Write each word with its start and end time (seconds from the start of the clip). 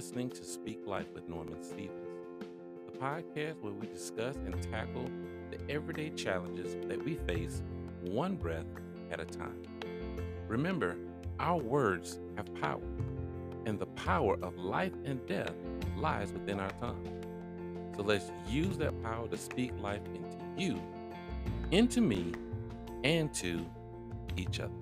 listening 0.00 0.30
to 0.30 0.42
Speak 0.42 0.86
Life 0.86 1.12
with 1.12 1.28
Norman 1.28 1.62
Stevens, 1.62 2.08
the 2.86 2.98
podcast 2.98 3.60
where 3.60 3.74
we 3.74 3.86
discuss 3.86 4.34
and 4.36 4.54
tackle 4.72 5.10
the 5.50 5.58
everyday 5.70 6.08
challenges 6.08 6.74
that 6.88 7.04
we 7.04 7.16
face 7.16 7.62
one 8.00 8.34
breath 8.34 8.64
at 9.10 9.20
a 9.20 9.26
time. 9.26 9.62
Remember, 10.48 10.96
our 11.38 11.58
words 11.58 12.18
have 12.38 12.46
power, 12.62 12.80
and 13.66 13.78
the 13.78 13.88
power 13.88 14.38
of 14.40 14.56
life 14.56 14.94
and 15.04 15.20
death 15.26 15.52
lies 15.98 16.32
within 16.32 16.60
our 16.60 16.70
tongue. 16.80 17.06
So 17.94 18.02
let's 18.02 18.32
use 18.48 18.78
that 18.78 19.02
power 19.02 19.28
to 19.28 19.36
speak 19.36 19.72
life 19.82 20.00
into 20.14 20.38
you, 20.56 20.80
into 21.72 22.00
me, 22.00 22.32
and 23.04 23.34
to 23.34 23.66
each 24.38 24.60
other. 24.60 24.79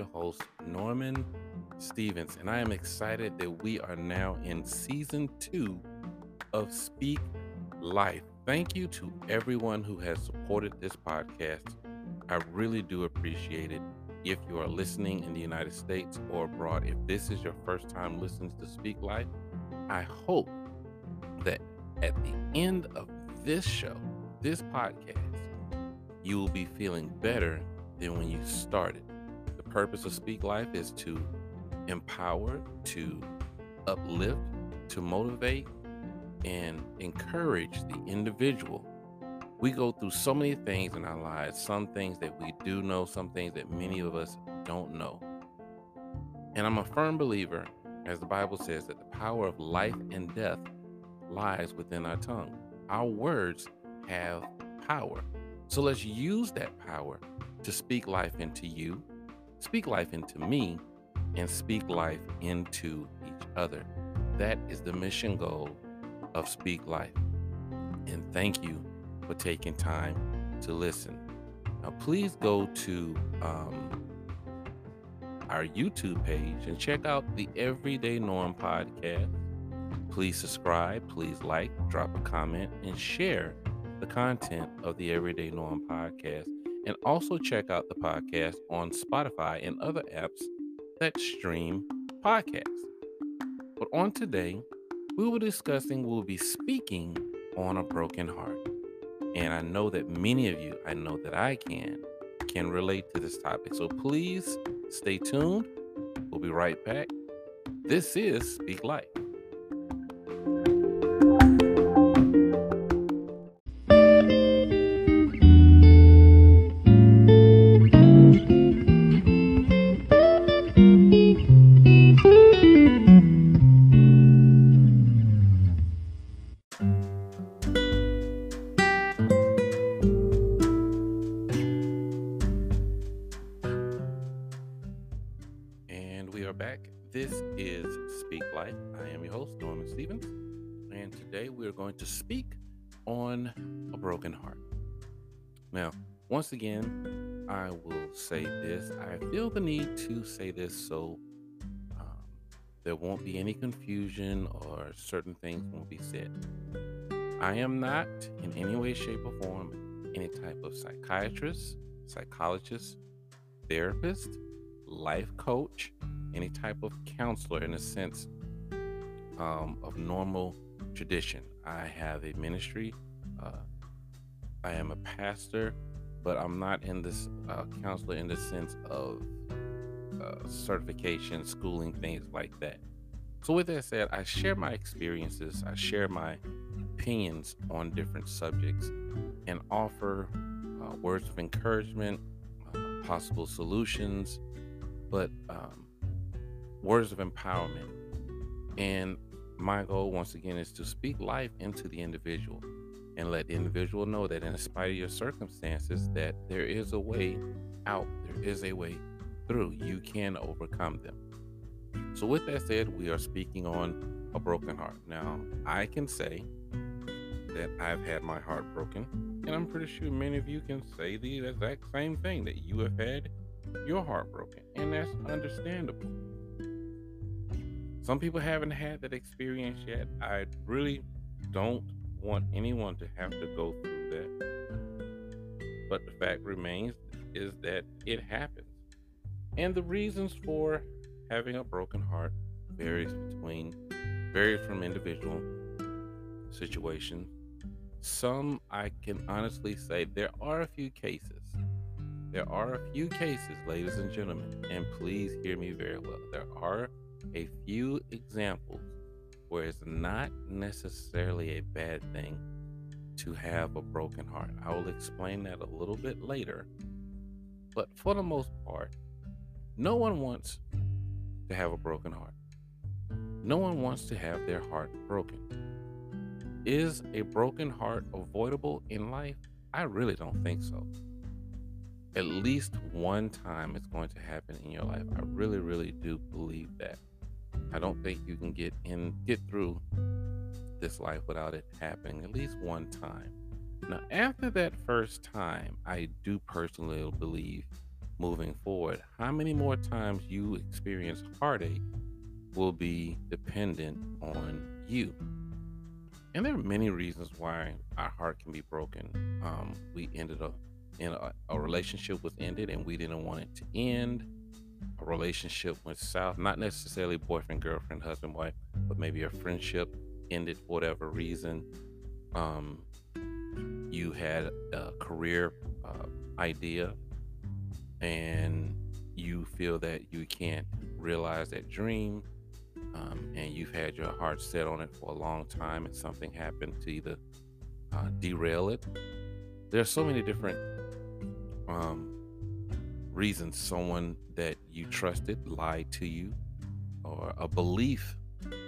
Your 0.00 0.08
host, 0.14 0.42
Norman 0.66 1.26
Stevens, 1.76 2.38
and 2.40 2.48
I 2.48 2.58
am 2.58 2.72
excited 2.72 3.38
that 3.38 3.62
we 3.62 3.80
are 3.80 3.96
now 3.96 4.38
in 4.42 4.64
season 4.64 5.28
two 5.38 5.78
of 6.54 6.72
Speak 6.72 7.20
Life. 7.82 8.22
Thank 8.46 8.74
you 8.74 8.86
to 8.88 9.12
everyone 9.28 9.82
who 9.82 9.98
has 9.98 10.18
supported 10.22 10.72
this 10.80 10.96
podcast. 10.96 11.76
I 12.30 12.36
really 12.50 12.80
do 12.80 13.04
appreciate 13.04 13.72
it. 13.72 13.82
If 14.24 14.38
you 14.48 14.58
are 14.58 14.66
listening 14.66 15.22
in 15.24 15.34
the 15.34 15.40
United 15.40 15.74
States 15.74 16.18
or 16.32 16.46
abroad, 16.46 16.86
if 16.86 16.96
this 17.06 17.30
is 17.30 17.42
your 17.42 17.54
first 17.66 17.90
time 17.90 18.18
listening 18.18 18.54
to 18.58 18.66
Speak 18.66 19.02
Life, 19.02 19.26
I 19.90 20.00
hope 20.00 20.48
that 21.44 21.60
at 22.02 22.14
the 22.24 22.32
end 22.58 22.86
of 22.96 23.06
this 23.44 23.66
show, 23.66 23.96
this 24.40 24.62
podcast, 24.62 25.18
you 26.22 26.38
will 26.38 26.48
be 26.48 26.64
feeling 26.64 27.12
better 27.20 27.60
than 27.98 28.16
when 28.16 28.30
you 28.30 28.40
started. 28.44 29.02
Purpose 29.70 30.04
of 30.04 30.12
Speak 30.12 30.42
Life 30.42 30.74
is 30.74 30.90
to 30.92 31.22
empower, 31.86 32.60
to 32.84 33.20
uplift, 33.86 34.40
to 34.88 35.00
motivate, 35.00 35.68
and 36.44 36.82
encourage 36.98 37.80
the 37.82 38.02
individual. 38.06 38.84
We 39.60 39.70
go 39.70 39.92
through 39.92 40.10
so 40.10 40.34
many 40.34 40.54
things 40.54 40.96
in 40.96 41.04
our 41.04 41.20
lives, 41.20 41.60
some 41.60 41.86
things 41.88 42.18
that 42.18 42.40
we 42.40 42.52
do 42.64 42.82
know, 42.82 43.04
some 43.04 43.30
things 43.30 43.54
that 43.54 43.70
many 43.70 44.00
of 44.00 44.14
us 44.14 44.38
don't 44.64 44.94
know. 44.94 45.20
And 46.56 46.66
I'm 46.66 46.78
a 46.78 46.84
firm 46.84 47.16
believer, 47.16 47.64
as 48.06 48.18
the 48.18 48.26
Bible 48.26 48.56
says, 48.56 48.86
that 48.86 48.98
the 48.98 49.16
power 49.16 49.46
of 49.46 49.60
life 49.60 49.94
and 50.10 50.34
death 50.34 50.58
lies 51.30 51.74
within 51.74 52.06
our 52.06 52.16
tongue. 52.16 52.56
Our 52.88 53.06
words 53.06 53.68
have 54.08 54.44
power. 54.88 55.22
So 55.68 55.82
let's 55.82 56.04
use 56.04 56.50
that 56.52 56.76
power 56.78 57.20
to 57.62 57.70
speak 57.70 58.08
life 58.08 58.32
into 58.40 58.66
you, 58.66 59.02
speak 59.60 59.86
life 59.86 60.12
into 60.12 60.38
me, 60.38 60.78
and 61.36 61.48
speak 61.48 61.88
life 61.88 62.20
into 62.40 63.08
each 63.24 63.46
other. 63.56 63.84
That 64.38 64.58
is 64.68 64.80
the 64.80 64.92
mission 64.92 65.36
goal 65.36 65.70
of 66.34 66.48
Speak 66.48 66.86
Life. 66.86 67.14
And 68.06 68.24
thank 68.32 68.64
you 68.64 68.84
for 69.26 69.34
taking 69.34 69.74
time 69.74 70.16
to 70.62 70.72
listen. 70.72 71.18
Now, 71.82 71.90
please 72.00 72.36
go 72.40 72.66
to 72.66 73.16
um, 73.42 74.04
our 75.48 75.64
YouTube 75.64 76.24
page 76.24 76.66
and 76.66 76.78
check 76.78 77.06
out 77.06 77.36
the 77.36 77.48
Everyday 77.56 78.18
Norm 78.18 78.54
podcast. 78.54 79.30
Please 80.10 80.36
subscribe, 80.36 81.08
please 81.08 81.42
like, 81.42 81.70
drop 81.88 82.14
a 82.16 82.20
comment, 82.20 82.72
and 82.82 82.98
share 82.98 83.54
the 84.00 84.06
content 84.06 84.68
of 84.82 84.96
the 84.96 85.12
Everyday 85.12 85.50
Norm 85.50 85.82
podcast. 85.88 86.48
And 86.90 86.98
also 87.04 87.38
check 87.38 87.70
out 87.70 87.88
the 87.88 87.94
podcast 87.94 88.56
on 88.68 88.90
Spotify 88.90 89.64
and 89.64 89.80
other 89.80 90.02
apps 90.12 90.42
that 90.98 91.16
stream 91.20 91.84
podcasts. 92.20 92.64
But 93.78 93.86
on 93.92 94.10
today, 94.10 94.60
we 95.16 95.22
will 95.22 95.38
be 95.38 95.46
discussing, 95.46 96.04
we'll 96.04 96.24
be 96.24 96.36
speaking 96.36 97.16
on 97.56 97.76
a 97.76 97.84
broken 97.84 98.26
heart. 98.26 98.58
And 99.36 99.54
I 99.54 99.62
know 99.62 99.88
that 99.88 100.08
many 100.08 100.48
of 100.48 100.60
you, 100.60 100.76
I 100.84 100.94
know 100.94 101.16
that 101.22 101.32
I 101.32 101.54
can, 101.54 102.02
can 102.48 102.68
relate 102.68 103.04
to 103.14 103.20
this 103.20 103.38
topic. 103.38 103.76
So 103.76 103.86
please 103.86 104.58
stay 104.88 105.18
tuned. 105.18 105.66
We'll 106.28 106.40
be 106.40 106.50
right 106.50 106.84
back. 106.84 107.06
This 107.84 108.16
is 108.16 108.56
Speak 108.56 108.82
Life. 108.82 109.19
On 143.48 143.90
a 143.94 143.96
broken 143.96 144.32
heart. 144.32 144.58
Now, 145.72 145.92
once 146.28 146.52
again, 146.52 147.46
I 147.48 147.70
will 147.70 148.14
say 148.14 148.44
this. 148.44 148.90
I 149.00 149.18
feel 149.30 149.50
the 149.50 149.60
need 149.60 149.96
to 149.98 150.24
say 150.24 150.50
this 150.50 150.74
so 150.74 151.18
um, 151.98 152.06
there 152.84 152.96
won't 152.96 153.24
be 153.24 153.38
any 153.38 153.54
confusion 153.54 154.48
or 154.52 154.92
certain 154.94 155.34
things 155.34 155.62
won't 155.72 155.88
be 155.88 155.98
said. 155.98 156.30
I 157.40 157.54
am 157.54 157.80
not 157.80 158.08
in 158.42 158.52
any 158.56 158.76
way, 158.76 158.94
shape, 158.94 159.20
or 159.24 159.32
form 159.42 160.12
any 160.14 160.28
type 160.28 160.62
of 160.62 160.76
psychiatrist, 160.76 161.76
psychologist, 162.06 162.96
therapist, 163.68 164.38
life 164.86 165.34
coach, 165.36 165.92
any 166.34 166.48
type 166.50 166.82
of 166.82 166.92
counselor 167.04 167.62
in 167.64 167.74
a 167.74 167.78
sense 167.78 168.28
um, 169.38 169.78
of 169.82 169.96
normal 169.96 170.56
tradition. 170.94 171.42
I 171.64 171.86
have 171.86 172.24
a 172.24 172.32
ministry. 172.34 172.92
Uh, 173.42 173.50
I 174.62 174.72
am 174.72 174.90
a 174.90 174.96
pastor, 174.96 175.74
but 176.22 176.36
I'm 176.36 176.58
not 176.58 176.82
in 176.84 177.02
this 177.02 177.28
uh, 177.48 177.64
counselor 177.82 178.16
in 178.16 178.26
the 178.26 178.36
sense 178.36 178.76
of 178.90 179.22
uh, 180.20 180.46
certification, 180.46 181.44
schooling, 181.44 181.92
things 181.92 182.26
like 182.32 182.58
that. 182.60 182.78
So, 183.42 183.54
with 183.54 183.68
that 183.68 183.84
said, 183.84 184.08
I 184.12 184.22
share 184.22 184.54
my 184.54 184.72
experiences, 184.72 185.64
I 185.66 185.74
share 185.74 186.08
my 186.08 186.36
opinions 186.78 187.56
on 187.70 187.90
different 187.90 188.28
subjects, 188.28 188.90
and 189.46 189.60
offer 189.70 190.28
uh, 190.82 190.96
words 190.96 191.26
of 191.28 191.38
encouragement, 191.38 192.20
uh, 192.74 192.78
possible 193.06 193.46
solutions, 193.46 194.40
but 195.10 195.30
um, 195.48 195.86
words 196.82 197.12
of 197.12 197.18
empowerment. 197.18 197.88
And 198.76 199.16
my 199.56 199.84
goal, 199.84 200.10
once 200.10 200.34
again, 200.34 200.58
is 200.58 200.70
to 200.72 200.84
speak 200.84 201.18
life 201.18 201.50
into 201.60 201.88
the 201.88 202.00
individual 202.00 202.62
and 203.16 203.30
let 203.30 203.46
the 203.46 203.54
mm-hmm. 203.54 203.66
individual 203.66 204.06
know 204.06 204.26
that 204.26 204.42
in 204.42 204.56
spite 204.56 204.90
of 204.90 204.96
your 204.96 205.08
circumstances, 205.08 206.08
that 206.14 206.34
there 206.48 206.64
is 206.64 206.92
a 206.92 206.98
way 206.98 207.38
out, 207.86 208.06
there 208.24 208.42
is 208.42 208.64
a 208.64 208.72
way 208.72 208.96
through. 209.46 209.72
You 209.78 210.00
can 210.00 210.36
overcome 210.36 211.00
them. 211.02 211.16
So, 212.14 212.26
with 212.26 212.46
that 212.46 212.62
said, 212.66 212.88
we 212.88 213.08
are 213.08 213.18
speaking 213.18 213.66
on 213.66 214.30
a 214.34 214.38
broken 214.38 214.76
heart. 214.76 214.98
Now, 215.08 215.40
I 215.66 215.86
can 215.86 216.06
say 216.06 216.44
that 217.48 217.70
I've 217.80 218.04
had 218.04 218.22
my 218.22 218.38
heart 218.38 218.72
broken, 218.72 219.06
and 219.46 219.50
I'm 219.50 219.66
pretty 219.66 219.86
sure 219.86 220.10
many 220.10 220.36
of 220.36 220.48
you 220.48 220.60
can 220.60 220.82
say 220.96 221.16
the 221.16 221.46
exact 221.46 221.82
same 221.92 222.16
thing 222.16 222.44
that 222.44 222.62
you 222.62 222.78
have 222.80 222.98
had 222.98 223.28
your 223.86 224.04
heart 224.04 224.32
broken, 224.32 224.62
and 224.76 224.92
that's 224.92 225.10
understandable. 225.28 226.08
Some 228.02 228.18
people 228.18 228.40
haven't 228.40 228.70
had 228.70 229.02
that 229.02 229.12
experience 229.12 229.80
yet. 229.86 230.08
I 230.22 230.46
really 230.66 231.02
don't 231.50 231.84
want 232.22 232.44
anyone 232.54 232.96
to 232.96 233.06
have 233.16 233.30
to 233.30 233.46
go 233.56 233.74
through 233.82 234.10
that. 234.10 235.88
But 235.88 236.04
the 236.06 236.12
fact 236.12 236.42
remains 236.42 236.94
is 237.34 237.52
that 237.62 237.84
it 238.06 238.22
happens. 238.22 238.66
And 239.56 239.74
the 239.74 239.82
reasons 239.82 240.36
for 240.44 240.82
having 241.28 241.56
a 241.56 241.64
broken 241.64 242.00
heart 242.00 242.32
varies 242.70 243.12
between 243.12 243.74
varies 244.32 244.64
from 244.66 244.82
individual 244.82 245.40
situation. 246.50 247.26
Some 248.00 248.60
I 248.70 248.90
can 249.02 249.24
honestly 249.28 249.74
say 249.76 250.04
there 250.04 250.30
are 250.40 250.62
a 250.62 250.66
few 250.66 250.90
cases 250.90 251.40
there 252.32 252.48
are 252.48 252.74
a 252.74 252.92
few 252.92 253.08
cases, 253.08 253.56
ladies 253.66 253.98
and 253.98 254.12
gentlemen, 254.12 254.64
and 254.70 254.86
please 254.98 255.32
hear 255.42 255.56
me 255.56 255.72
very 255.72 255.98
well. 255.98 256.20
There 256.30 256.46
are 256.56 256.88
a 257.34 257.48
few 257.66 258.00
examples 258.12 258.82
where 259.50 259.64
it's 259.64 259.84
not 259.84 260.30
necessarily 260.48 261.58
a 261.58 261.60
bad 261.60 262.00
thing 262.12 262.38
to 263.16 263.32
have 263.34 263.74
a 263.74 263.82
broken 263.82 264.24
heart. 264.24 264.52
I 264.64 264.72
will 264.72 264.88
explain 264.88 265.42
that 265.42 265.60
a 265.60 265.66
little 265.66 265.96
bit 265.96 266.22
later. 266.22 266.68
But 267.74 267.88
for 267.96 268.14
the 268.14 268.22
most 268.22 268.48
part, 268.64 268.94
no 269.76 269.96
one 269.96 270.20
wants 270.20 270.60
to 271.48 271.54
have 271.54 271.72
a 271.72 271.76
broken 271.76 272.12
heart. 272.12 272.32
No 273.42 273.56
one 273.56 273.82
wants 273.82 274.04
to 274.04 274.16
have 274.16 274.46
their 274.46 274.60
heart 274.70 274.92
broken. 275.08 275.40
Is 276.64 277.02
a 277.12 277.22
broken 277.22 277.70
heart 277.70 278.06
avoidable 278.14 278.84
in 278.88 279.10
life? 279.10 279.36
I 279.74 279.82
really 279.82 280.14
don't 280.14 280.44
think 280.44 280.62
so. 280.62 280.86
At 282.14 282.24
least 282.24 282.74
one 282.92 283.30
time 283.30 283.74
it's 283.74 283.88
going 283.88 284.10
to 284.10 284.20
happen 284.20 284.60
in 284.64 284.70
your 284.70 284.84
life. 284.84 285.06
I 285.16 285.22
really, 285.24 285.58
really 285.58 285.90
do 285.90 286.18
believe 286.18 286.78
that. 286.78 287.00
I 287.72 287.78
don't 287.78 288.02
think 288.02 288.20
you 288.26 288.36
can 288.36 288.52
get 288.52 288.74
in, 288.84 289.14
get 289.26 289.40
through 289.48 289.80
this 290.80 291.00
life 291.00 291.20
without 291.26 291.54
it 291.54 291.64
happening 291.80 292.24
at 292.24 292.32
least 292.32 292.58
one 292.58 292.88
time. 292.90 293.32
Now, 293.88 294.00
after 294.10 294.50
that 294.50 294.74
first 294.86 295.22
time, 295.22 295.76
I 295.86 296.08
do 296.24 296.38
personally 296.40 297.10
believe 297.18 297.64
moving 298.18 298.54
forward, 298.64 299.00
how 299.18 299.32
many 299.32 299.54
more 299.54 299.76
times 299.76 300.22
you 300.28 300.56
experience 300.56 301.22
heartache 301.38 301.80
will 302.54 302.72
be 302.72 303.16
dependent 303.30 303.98
on 304.20 304.84
you. 304.86 305.14
And 306.34 306.44
there 306.44 306.54
are 306.54 306.58
many 306.58 306.90
reasons 306.90 307.30
why 307.38 307.74
our 307.96 308.12
heart 308.16 308.38
can 308.42 308.52
be 308.52 308.60
broken. 308.60 309.40
Um, 309.42 309.74
we 309.94 310.10
ended 310.14 310.42
up 310.42 310.54
in 310.98 311.12
a, 311.12 311.32
a 311.48 311.58
relationship 311.58 312.22
was 312.22 312.34
ended 312.38 312.68
and 312.70 312.84
we 312.84 312.96
didn't 312.96 313.24
want 313.24 313.40
it 313.40 313.48
to 313.56 313.64
end. 313.74 314.26
A 315.00 315.04
relationship 315.04 315.76
went 315.84 315.98
south, 315.98 316.38
not 316.38 316.58
necessarily 316.58 317.16
boyfriend, 317.16 317.62
girlfriend, 317.62 318.02
husband, 318.02 318.34
wife, 318.34 318.54
but 318.88 318.98
maybe 318.98 319.22
a 319.22 319.30
friendship 319.30 319.96
ended 320.30 320.58
for 320.58 320.64
whatever 320.74 321.10
reason. 321.10 321.64
Um, 322.34 322.82
you 323.90 324.12
had 324.12 324.50
a 324.72 324.92
career 325.00 325.52
uh, 325.84 326.06
idea 326.38 326.94
and 328.00 328.74
you 329.16 329.44
feel 329.44 329.78
that 329.78 330.02
you 330.10 330.24
can't 330.26 330.66
realize 330.96 331.50
that 331.50 331.68
dream 331.68 332.22
um, 332.94 333.32
and 333.36 333.52
you've 333.52 333.74
had 333.74 333.96
your 333.96 334.12
heart 334.18 334.40
set 334.40 334.66
on 334.66 334.80
it 334.80 334.90
for 334.98 335.10
a 335.10 335.14
long 335.14 335.44
time 335.46 335.84
and 335.86 335.94
something 335.94 336.32
happened 336.32 336.80
to 336.80 336.90
either 336.90 337.16
uh, 337.92 338.08
derail 338.20 338.70
it 338.70 338.86
there 339.70 339.80
are 339.80 339.84
so 339.84 340.04
many 340.04 340.22
different 340.22 340.58
um, 341.68 342.09
reasons 343.12 343.58
someone 343.58 344.16
that 344.34 344.56
you 344.72 344.86
trusted 344.86 345.48
lied 345.48 345.90
to 345.92 346.06
you 346.06 346.32
or 347.04 347.32
a 347.38 347.48
belief 347.48 348.16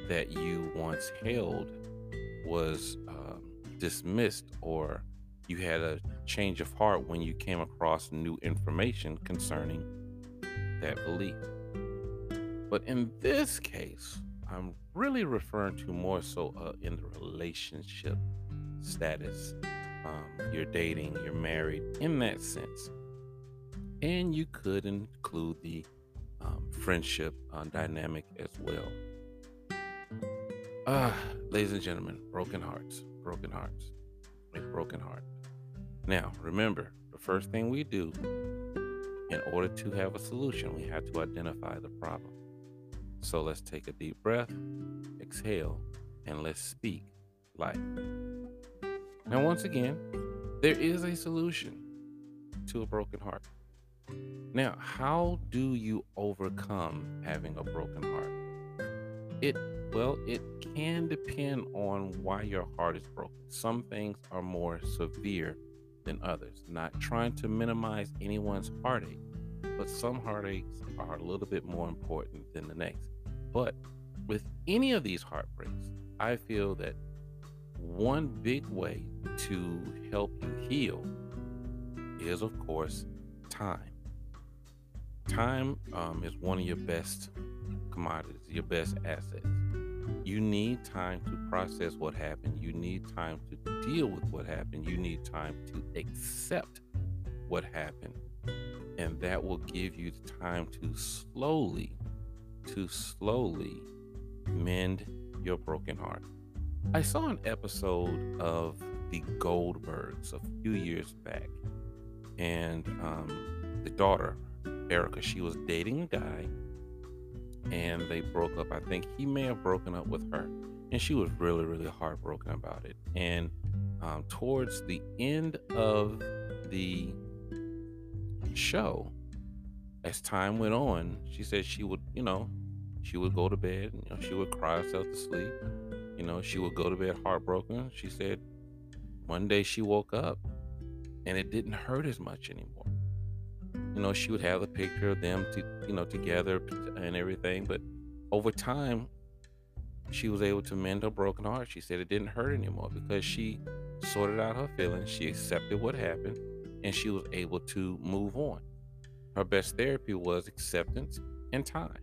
that 0.09 0.33
you 0.33 0.71
once 0.75 1.13
held 1.25 1.71
was 2.45 2.97
um, 3.09 3.43
dismissed 3.79 4.47
or 4.61 5.03
you 5.49 5.57
had 5.57 5.81
a 5.81 6.01
change 6.27 6.61
of 6.61 6.73
heart 6.75 7.07
when 7.09 7.21
you 7.21 7.35
came 7.35 7.61
across 7.61 8.11
new 8.13 8.39
information 8.43 9.17
concerning 9.19 9.85
that 10.81 10.97
belief. 11.05 11.35
But 12.71 12.85
in 12.85 13.11
this 13.21 13.61
case, 13.61 14.21
I'm 14.51 14.75
really 14.95 15.25
referring 15.25 15.77
to 15.79 15.93
more 15.93 16.23
so 16.23 16.55
uh, 16.59 16.73
in 16.81 16.97
the 16.97 17.07
relationship 17.19 18.19
status. 18.81 19.55
Um, 20.05 20.25
you're 20.53 20.65
dating, 20.65 21.17
you're 21.25 21.35
married, 21.35 21.83
in 22.01 22.19
that 22.21 22.43
sense. 22.43 22.91
And 24.03 24.35
you 24.35 24.47
could 24.51 24.85
include 24.85 25.63
the 25.63 25.87
um, 26.41 26.69
friendship 26.73 27.35
uh, 27.53 27.63
dynamic 27.65 28.25
as 28.37 28.49
well. 28.59 28.91
Ah, 30.89 31.17
ladies 31.51 31.71
and 31.71 31.81
gentlemen, 31.81 32.19
broken 32.33 32.61
hearts, 32.61 33.05
broken 33.23 33.53
hearts, 33.53 33.93
a 34.57 34.59
broken 34.59 34.99
heart. 34.99 35.23
Now, 36.09 36.33
remember, 36.41 36.91
the 37.13 37.19
first 37.19 37.53
thing 37.53 37.71
we 37.71 37.85
do 37.85 38.11
in 39.31 39.41
order 39.53 39.69
to 39.69 39.93
have 39.93 40.17
a 40.17 40.19
solution, 40.19 40.75
we 40.75 40.83
have 40.89 41.13
to 41.13 41.23
identify 41.23 41.79
the 41.79 41.89
problem. 41.89 42.33
So 43.21 43.41
let's 43.41 43.61
take 43.61 43.87
a 43.87 43.93
deep 43.93 44.21
breath, 44.21 44.51
exhale, 45.21 45.81
and 46.27 46.43
let's 46.43 46.61
speak 46.61 47.05
life. 47.57 47.79
Now, 49.27 49.45
once 49.45 49.63
again, 49.63 49.97
there 50.61 50.77
is 50.77 51.05
a 51.05 51.15
solution 51.15 51.79
to 52.67 52.83
a 52.83 52.87
broken 52.87 53.21
heart. 53.21 53.45
Now, 54.55 54.77
how 54.79 55.41
do 55.49 55.75
you 55.75 56.05
overcome 56.15 57.23
having 57.25 57.57
a 57.57 57.65
broken 57.65 58.03
heart? 58.03 58.33
It 59.41 59.57
well, 59.95 60.19
it 60.27 60.43
can 60.75 61.09
depend 61.09 61.67
on 61.75 62.13
why 62.23 62.43
your 62.43 62.67
heart 62.77 62.97
is 62.97 63.07
broken. 63.09 63.35
Some 63.49 63.83
things 63.85 64.17
are 64.31 64.43
more 64.43 64.81
severe 64.97 65.57
than 66.05 66.19
others, 66.23 66.65
not 66.69 66.99
trying 67.01 67.35
to 67.37 67.49
minimize 67.49 68.13
anyone's 68.21 68.71
heartache, 68.83 69.21
but 69.79 69.89
some 69.89 70.21
heartaches 70.21 70.83
are 70.99 71.17
a 71.17 71.23
little 71.23 71.47
bit 71.47 71.65
more 71.65 71.89
important 71.89 72.53
than 72.53 72.69
the 72.69 72.75
next. 72.75 73.11
But 73.53 73.75
with 74.27 74.45
any 74.67 74.93
of 74.93 75.03
these 75.03 75.23
heartbreaks, 75.23 75.91
I 76.21 76.37
feel 76.37 76.75
that 76.77 76.95
one 77.79 78.29
big 78.29 78.67
way 78.67 79.05
to 79.37 79.83
help 80.11 80.33
you 80.43 80.69
heal 80.69 81.07
is, 82.21 82.43
of 82.43 82.59
course, 82.67 83.07
time. 83.51 83.92
Time 85.35 85.79
um, 85.95 86.23
is 86.25 86.37
one 86.37 86.59
of 86.59 86.65
your 86.67 86.77
best 86.77 87.31
commodities, 87.91 88.43
your 88.51 88.65
best 88.65 88.99
assets. 89.07 89.47
You 90.25 90.43
need 90.43 90.85
time 90.85 91.23
to 91.25 91.39
process 91.49 91.95
what 91.95 92.15
happened. 92.15 92.59
You 92.61 92.75
need 92.75 93.09
time 93.17 93.41
to 93.49 93.81
deal 93.81 94.09
with 94.09 94.25
what 94.25 94.45
happened. 94.45 94.87
You 94.87 94.99
need 94.99 95.25
time 95.25 95.57
to 95.69 95.83
accept 95.99 96.83
what 97.49 97.65
happened. 97.65 98.13
And 98.99 99.19
that 99.21 99.43
will 99.43 99.57
give 99.57 99.97
you 99.97 100.11
the 100.11 100.33
time 100.33 100.67
to 100.83 100.95
slowly, 100.95 101.97
to 102.67 102.87
slowly 102.87 103.81
mend 104.47 105.07
your 105.43 105.57
broken 105.57 105.97
heart. 105.97 106.25
I 106.93 107.01
saw 107.01 107.29
an 107.29 107.39
episode 107.47 108.39
of 108.39 108.77
The 109.11 109.23
Goldbergs 109.39 110.35
a 110.35 110.41
few 110.61 110.73
years 110.73 111.15
back, 111.25 111.49
and 112.37 112.87
um, 113.01 113.81
the 113.83 113.91
daughter, 113.91 114.37
Erica, 114.93 115.23
she 115.23 115.41
was 115.41 115.57
dating 115.67 116.03
a 116.03 116.07
guy 116.07 116.47
and 117.71 118.03
they 118.11 118.21
broke 118.21 118.57
up. 118.59 118.71
I 118.71 118.81
think 118.81 119.07
he 119.17 119.25
may 119.25 119.45
have 119.45 119.63
broken 119.63 119.95
up 119.95 120.07
with 120.07 120.31
her, 120.33 120.49
and 120.91 121.01
she 121.01 121.15
was 121.15 121.31
really, 121.39 121.65
really 121.65 121.89
heartbroken 121.89 122.53
about 122.53 122.85
it. 122.85 122.97
And 123.17 123.51
um, 124.03 124.25
towards 124.29 124.85
the 124.85 125.01
end 125.19 125.59
of 125.75 126.19
the 126.71 127.15
show, 128.55 129.11
as 130.05 130.21
time 130.21 130.59
went 130.59 130.75
on, 130.75 131.19
she 131.31 131.43
said 131.43 131.65
she 131.65 131.85
would, 131.85 132.01
you 132.15 132.23
know, 132.23 132.51
she 133.03 133.17
would 133.17 133.35
go 133.35 133.49
to 133.49 133.57
bed, 133.57 133.93
you 133.95 134.11
know, 134.11 134.21
she 134.21 134.35
would 134.35 134.51
cry 134.51 134.83
herself 134.83 135.07
to 135.07 135.17
sleep. 135.17 135.53
You 136.17 136.25
know, 136.25 136.43
she 136.43 136.59
would 136.59 136.75
go 136.75 136.91
to 136.91 136.97
bed 136.97 137.17
heartbroken. 137.25 137.91
She 137.95 138.11
said 138.11 138.41
one 139.27 139.49
day 139.49 139.63
she 139.63 139.81
woke 139.81 140.13
up 140.13 140.39
and 141.25 141.39
it 141.39 141.51
didn't 141.51 141.73
hurt 141.73 142.07
as 142.07 142.21
much 142.21 142.51
anymore 142.51 142.82
you 143.95 144.01
know, 144.01 144.13
she 144.13 144.31
would 144.31 144.41
have 144.41 144.63
a 144.63 144.67
picture 144.67 145.11
of 145.11 145.21
them, 145.21 145.47
to, 145.53 145.65
you 145.87 145.93
know, 145.93 146.05
together 146.05 146.63
and 146.97 147.17
everything. 147.17 147.65
But 147.65 147.81
over 148.31 148.51
time, 148.51 149.09
she 150.11 150.29
was 150.29 150.43
able 150.43 150.63
to 150.63 150.77
mend 150.77 151.03
her 151.03 151.11
broken 151.11 151.45
heart. 151.45 151.69
She 151.71 151.81
said 151.81 152.01
it 152.01 152.09
didn't 152.09 152.29
hurt 152.29 152.55
anymore 152.55 152.91
because 152.93 153.25
she 153.25 153.61
sorted 154.13 154.41
out 154.41 154.57
her 154.57 154.69
feelings. 154.77 155.09
She 155.09 155.29
accepted 155.29 155.81
what 155.81 155.95
happened, 155.95 156.39
and 156.85 156.95
she 156.95 157.11
was 157.11 157.25
able 157.33 157.61
to 157.61 157.99
move 158.03 158.37
on. 158.37 158.61
Her 159.35 159.45
best 159.45 159.77
therapy 159.77 160.15
was 160.15 160.49
acceptance 160.49 161.21
and 161.53 161.65
time. 161.65 161.99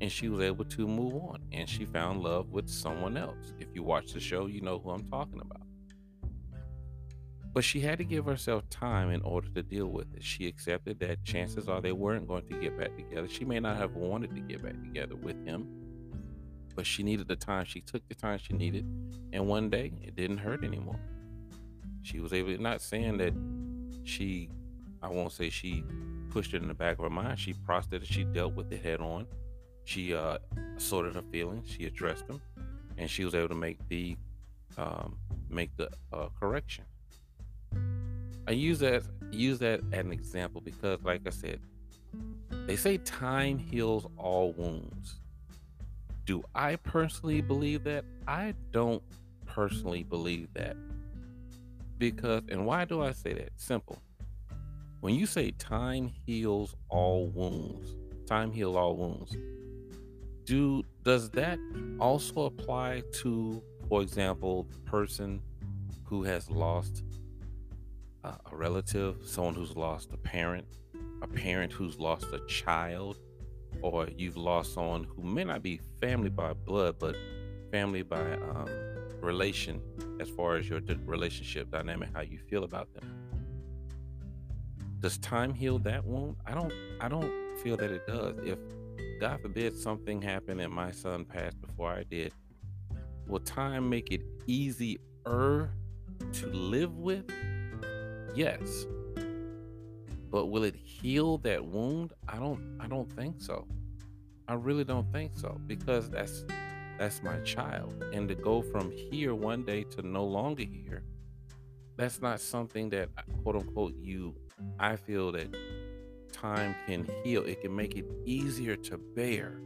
And 0.00 0.10
she 0.10 0.28
was 0.28 0.40
able 0.40 0.64
to 0.64 0.86
move 0.86 1.14
on, 1.14 1.40
and 1.52 1.68
she 1.68 1.84
found 1.84 2.22
love 2.22 2.50
with 2.52 2.68
someone 2.68 3.16
else. 3.16 3.52
If 3.58 3.68
you 3.74 3.82
watch 3.82 4.12
the 4.12 4.20
show, 4.20 4.46
you 4.46 4.60
know 4.60 4.78
who 4.78 4.90
I'm 4.90 5.04
talking 5.08 5.40
about. 5.40 5.67
But 7.58 7.64
she 7.64 7.80
had 7.80 7.98
to 7.98 8.04
give 8.04 8.24
herself 8.24 8.70
time 8.70 9.10
in 9.10 9.20
order 9.22 9.48
to 9.48 9.64
deal 9.64 9.88
with 9.88 10.14
it. 10.14 10.22
She 10.22 10.46
accepted 10.46 11.00
that 11.00 11.24
chances 11.24 11.68
are 11.68 11.80
they 11.80 11.90
weren't 11.90 12.28
going 12.28 12.46
to 12.46 12.54
get 12.54 12.78
back 12.78 12.94
together. 12.94 13.26
She 13.26 13.44
may 13.44 13.58
not 13.58 13.78
have 13.78 13.96
wanted 13.96 14.32
to 14.36 14.40
get 14.40 14.62
back 14.62 14.80
together 14.80 15.16
with 15.16 15.44
him, 15.44 15.66
but 16.76 16.86
she 16.86 17.02
needed 17.02 17.26
the 17.26 17.34
time. 17.34 17.64
She 17.64 17.80
took 17.80 18.06
the 18.06 18.14
time 18.14 18.38
she 18.38 18.52
needed, 18.52 18.86
and 19.32 19.48
one 19.48 19.70
day 19.70 19.90
it 20.00 20.14
didn't 20.14 20.38
hurt 20.38 20.62
anymore. 20.62 21.00
She 22.02 22.20
was 22.20 22.32
able, 22.32 22.54
to, 22.54 22.62
not 22.62 22.80
saying 22.80 23.16
that 23.16 23.34
she, 24.04 24.50
I 25.02 25.08
won't 25.08 25.32
say 25.32 25.50
she 25.50 25.82
pushed 26.30 26.54
it 26.54 26.62
in 26.62 26.68
the 26.68 26.74
back 26.74 26.98
of 26.98 27.02
her 27.02 27.10
mind. 27.10 27.40
She 27.40 27.54
processed 27.54 27.92
it, 27.92 28.06
she 28.06 28.22
dealt 28.22 28.54
with 28.54 28.72
it 28.72 28.84
head 28.84 29.00
on. 29.00 29.26
She 29.84 30.14
uh, 30.14 30.38
sorted 30.76 31.16
her 31.16 31.24
feelings, 31.32 31.68
she 31.68 31.86
addressed 31.86 32.28
them, 32.28 32.40
and 32.96 33.10
she 33.10 33.24
was 33.24 33.34
able 33.34 33.48
to 33.48 33.56
make 33.56 33.80
the 33.88 34.16
um, 34.76 35.18
make 35.50 35.76
the 35.76 35.90
uh, 36.12 36.28
correction. 36.38 36.84
I 38.48 38.52
use 38.52 38.78
that 38.78 39.02
use 39.30 39.58
that 39.58 39.80
as 39.92 40.06
an 40.06 40.10
example 40.10 40.62
because, 40.62 41.02
like 41.04 41.20
I 41.26 41.30
said, 41.30 41.60
they 42.66 42.76
say 42.76 42.96
time 42.96 43.58
heals 43.58 44.06
all 44.16 44.52
wounds. 44.52 45.20
Do 46.24 46.42
I 46.54 46.76
personally 46.76 47.42
believe 47.42 47.84
that? 47.84 48.06
I 48.26 48.54
don't 48.70 49.02
personally 49.44 50.02
believe 50.02 50.48
that. 50.54 50.78
Because, 51.98 52.42
and 52.48 52.64
why 52.64 52.86
do 52.86 53.02
I 53.02 53.12
say 53.12 53.34
that? 53.34 53.50
Simple. 53.56 53.98
When 55.00 55.14
you 55.14 55.26
say 55.26 55.50
time 55.50 56.10
heals 56.24 56.74
all 56.88 57.26
wounds, 57.28 57.96
time 58.24 58.50
heals 58.50 58.76
all 58.76 58.96
wounds, 58.96 59.36
do 60.44 60.82
does 61.02 61.28
that 61.30 61.58
also 62.00 62.46
apply 62.46 63.02
to, 63.20 63.62
for 63.90 64.00
example, 64.00 64.66
the 64.72 64.78
person 64.90 65.42
who 66.04 66.22
has 66.22 66.48
lost 66.50 67.02
uh, 68.28 68.36
a 68.52 68.56
relative, 68.56 69.16
someone 69.24 69.54
who's 69.54 69.76
lost 69.76 70.10
a 70.12 70.16
parent, 70.16 70.66
a 71.22 71.26
parent 71.26 71.72
who's 71.72 71.98
lost 71.98 72.26
a 72.32 72.40
child, 72.46 73.18
or 73.82 74.08
you've 74.16 74.36
lost 74.36 74.74
someone 74.74 75.04
who 75.04 75.22
may 75.22 75.44
not 75.44 75.62
be 75.62 75.80
family 76.00 76.30
by 76.30 76.52
blood, 76.52 76.96
but 76.98 77.16
family 77.70 78.02
by 78.02 78.34
um, 78.34 78.68
relation, 79.20 79.80
as 80.20 80.28
far 80.28 80.56
as 80.56 80.68
your 80.68 80.80
relationship 81.04 81.70
dynamic, 81.70 82.10
how 82.14 82.20
you 82.20 82.38
feel 82.38 82.64
about 82.64 82.92
them. 82.94 83.14
Does 85.00 85.18
time 85.18 85.54
heal 85.54 85.78
that 85.80 86.04
wound? 86.04 86.36
I 86.44 86.54
don't. 86.54 86.72
I 87.00 87.08
don't 87.08 87.32
feel 87.62 87.76
that 87.76 87.90
it 87.90 88.06
does. 88.06 88.34
If 88.42 88.58
God 89.20 89.40
forbid 89.40 89.76
something 89.76 90.20
happened 90.20 90.60
and 90.60 90.72
my 90.72 90.90
son 90.90 91.24
passed 91.24 91.60
before 91.60 91.92
I 91.92 92.02
did, 92.02 92.32
will 93.28 93.38
time 93.38 93.88
make 93.88 94.10
it 94.10 94.22
easier 94.46 94.98
to 95.24 96.46
live 96.52 96.98
with? 96.98 97.30
Yes. 98.34 98.86
But 100.30 100.46
will 100.46 100.64
it 100.64 100.76
heal 100.76 101.38
that 101.38 101.64
wound? 101.64 102.12
I 102.28 102.36
don't 102.36 102.78
I 102.80 102.86
don't 102.86 103.10
think 103.12 103.40
so. 103.40 103.66
I 104.46 104.54
really 104.54 104.84
don't 104.84 105.10
think 105.12 105.32
so 105.34 105.60
because 105.66 106.10
that's 106.10 106.44
that's 106.98 107.22
my 107.22 107.38
child 107.40 108.02
and 108.12 108.28
to 108.28 108.34
go 108.34 108.60
from 108.60 108.90
here 108.90 109.34
one 109.34 109.64
day 109.64 109.84
to 109.84 110.02
no 110.02 110.24
longer 110.24 110.64
here 110.64 111.04
that's 111.96 112.20
not 112.20 112.40
something 112.40 112.88
that 112.90 113.08
uh, 113.16 113.22
quote 113.42 113.56
unquote 113.56 113.94
you 114.00 114.34
I 114.78 114.96
feel 114.96 115.32
that 115.32 115.54
time 116.32 116.74
can 116.86 117.08
heal. 117.24 117.44
It 117.44 117.60
can 117.60 117.74
make 117.74 117.96
it 117.96 118.06
easier 118.24 118.76
to 118.76 118.98
bear. 118.98 119.60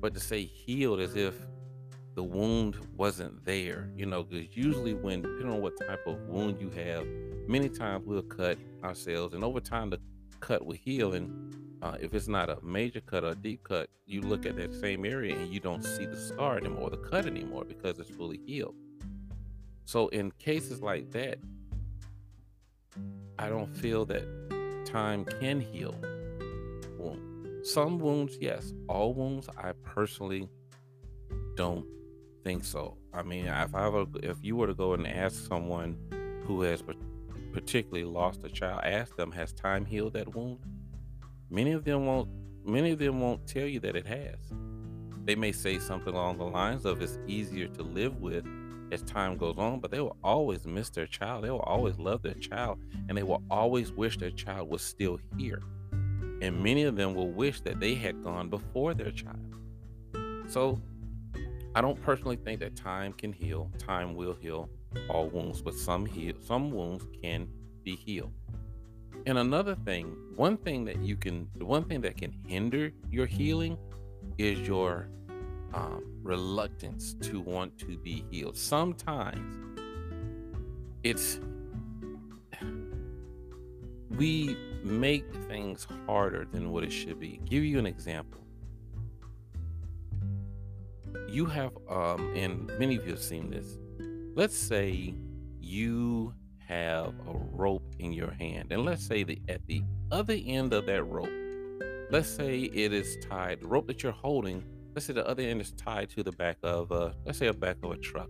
But 0.00 0.14
to 0.14 0.20
say 0.20 0.44
healed 0.44 1.00
as 1.00 1.16
if 1.16 1.34
the 2.20 2.24
wound 2.24 2.76
wasn't 2.98 3.42
there, 3.46 3.88
you 3.96 4.04
know, 4.04 4.22
because 4.22 4.54
usually 4.54 4.92
when 4.92 5.22
depending 5.22 5.48
on 5.48 5.62
what 5.62 5.72
type 5.88 6.06
of 6.06 6.20
wound 6.28 6.60
you 6.60 6.68
have, 6.68 7.06
many 7.48 7.66
times 7.66 8.04
we'll 8.06 8.20
cut 8.20 8.58
ourselves, 8.84 9.32
and 9.32 9.42
over 9.42 9.58
time 9.58 9.88
the 9.88 9.98
cut 10.40 10.66
will 10.66 10.76
heal. 10.76 11.14
And 11.14 11.78
uh, 11.80 11.96
if 11.98 12.12
it's 12.12 12.28
not 12.28 12.50
a 12.50 12.58
major 12.62 13.00
cut 13.00 13.24
or 13.24 13.30
a 13.30 13.34
deep 13.34 13.64
cut, 13.64 13.88
you 14.04 14.20
look 14.20 14.44
at 14.44 14.54
that 14.56 14.74
same 14.74 15.06
area 15.06 15.34
and 15.34 15.50
you 15.50 15.60
don't 15.60 15.82
see 15.82 16.04
the 16.04 16.14
scar 16.14 16.58
anymore, 16.58 16.90
the 16.90 16.98
cut 16.98 17.24
anymore, 17.24 17.64
because 17.64 17.98
it's 17.98 18.10
fully 18.10 18.38
healed. 18.44 18.74
So 19.86 20.08
in 20.08 20.30
cases 20.32 20.82
like 20.82 21.10
that, 21.12 21.38
I 23.38 23.48
don't 23.48 23.74
feel 23.74 24.04
that 24.04 24.26
time 24.84 25.24
can 25.24 25.58
heal 25.58 25.94
wounds. 26.98 27.70
Some 27.72 27.98
wounds, 27.98 28.36
yes. 28.38 28.74
All 28.90 29.14
wounds, 29.14 29.48
I 29.56 29.72
personally 29.72 30.50
don't 31.56 31.86
think 32.44 32.64
so. 32.64 32.96
I 33.12 33.22
mean, 33.22 33.46
if 33.46 33.74
I 33.74 33.88
were, 33.88 34.06
if 34.22 34.38
you 34.42 34.56
were 34.56 34.66
to 34.66 34.74
go 34.74 34.94
and 34.94 35.06
ask 35.06 35.46
someone 35.46 35.96
who 36.44 36.62
has 36.62 36.82
particularly 37.52 38.04
lost 38.04 38.44
a 38.44 38.48
child, 38.48 38.80
ask 38.84 39.16
them, 39.16 39.32
has 39.32 39.52
time 39.52 39.84
healed 39.84 40.14
that 40.14 40.34
wound? 40.34 40.58
Many 41.50 41.72
of 41.72 41.84
them 41.84 42.06
won't. 42.06 42.28
Many 42.64 42.92
of 42.92 42.98
them 42.98 43.20
won't 43.20 43.46
tell 43.46 43.66
you 43.66 43.80
that 43.80 43.96
it 43.96 44.06
has. 44.06 44.36
They 45.24 45.34
may 45.34 45.52
say 45.52 45.78
something 45.78 46.12
along 46.12 46.38
the 46.38 46.44
lines 46.44 46.84
of 46.84 47.00
it's 47.00 47.18
easier 47.26 47.68
to 47.68 47.82
live 47.82 48.20
with 48.20 48.46
as 48.92 49.02
time 49.02 49.36
goes 49.36 49.56
on, 49.58 49.80
but 49.80 49.90
they 49.90 50.00
will 50.00 50.16
always 50.22 50.66
miss 50.66 50.90
their 50.90 51.06
child. 51.06 51.44
They 51.44 51.50
will 51.50 51.60
always 51.60 51.98
love 51.98 52.22
their 52.22 52.34
child, 52.34 52.78
and 53.08 53.16
they 53.16 53.22
will 53.22 53.42
always 53.50 53.92
wish 53.92 54.18
their 54.18 54.30
child 54.30 54.68
was 54.68 54.82
still 54.82 55.18
here. 55.38 55.62
And 56.42 56.62
many 56.62 56.84
of 56.84 56.96
them 56.96 57.14
will 57.14 57.30
wish 57.30 57.60
that 57.62 57.80
they 57.80 57.94
had 57.94 58.22
gone 58.22 58.48
before 58.48 58.94
their 58.94 59.10
child. 59.10 59.54
So 60.48 60.80
I 61.74 61.80
don't 61.80 62.00
personally 62.02 62.36
think 62.36 62.60
that 62.60 62.74
time 62.74 63.12
can 63.12 63.32
heal. 63.32 63.70
Time 63.78 64.14
will 64.14 64.34
heal 64.34 64.68
all 65.08 65.28
wounds, 65.28 65.62
but 65.62 65.74
some 65.74 66.04
heal 66.04 66.34
some 66.44 66.70
wounds 66.70 67.06
can 67.22 67.48
be 67.84 67.94
healed. 67.94 68.32
And 69.26 69.38
another 69.38 69.76
thing, 69.84 70.16
one 70.34 70.56
thing 70.56 70.84
that 70.86 71.00
you 71.00 71.16
can 71.16 71.48
one 71.58 71.84
thing 71.84 72.00
that 72.00 72.16
can 72.16 72.32
hinder 72.46 72.90
your 73.10 73.26
healing 73.26 73.78
is 74.38 74.58
your 74.66 75.08
um, 75.74 76.04
reluctance 76.22 77.14
to 77.20 77.40
want 77.40 77.78
to 77.78 77.96
be 77.98 78.24
healed. 78.30 78.56
Sometimes 78.56 79.76
it's 81.02 81.40
we 84.16 84.56
make 84.82 85.24
things 85.46 85.86
harder 86.06 86.46
than 86.50 86.72
what 86.72 86.82
it 86.82 86.90
should 86.90 87.20
be. 87.20 87.40
Give 87.44 87.64
you 87.64 87.78
an 87.78 87.86
example. 87.86 88.40
You 91.28 91.46
have, 91.46 91.72
um, 91.88 92.32
and 92.34 92.66
many 92.78 92.96
of 92.96 93.04
you 93.04 93.12
have 93.12 93.22
seen 93.22 93.50
this. 93.50 93.78
Let's 94.34 94.56
say 94.56 95.14
you 95.60 96.34
have 96.66 97.14
a 97.26 97.36
rope 97.52 97.94
in 97.98 98.12
your 98.12 98.30
hand, 98.30 98.72
and 98.72 98.84
let's 98.84 99.06
say 99.06 99.22
that 99.24 99.38
at 99.48 99.66
the 99.66 99.82
other 100.10 100.36
end 100.44 100.72
of 100.72 100.86
that 100.86 101.04
rope, 101.04 101.30
let's 102.10 102.28
say 102.28 102.60
it 102.60 102.92
is 102.92 103.16
tied. 103.28 103.60
The 103.60 103.66
rope 103.66 103.86
that 103.88 104.02
you're 104.02 104.12
holding 104.12 104.64
let's 104.94 105.06
say 105.06 105.12
the 105.12 105.26
other 105.26 105.42
end 105.42 105.60
is 105.60 105.72
tied 105.72 106.10
to 106.10 106.22
the 106.22 106.32
back 106.32 106.58
of 106.62 106.90
a 106.90 107.14
let's 107.24 107.38
say 107.38 107.46
a 107.46 107.54
back 107.54 107.76
of 107.82 107.92
a 107.92 107.96
truck 107.96 108.28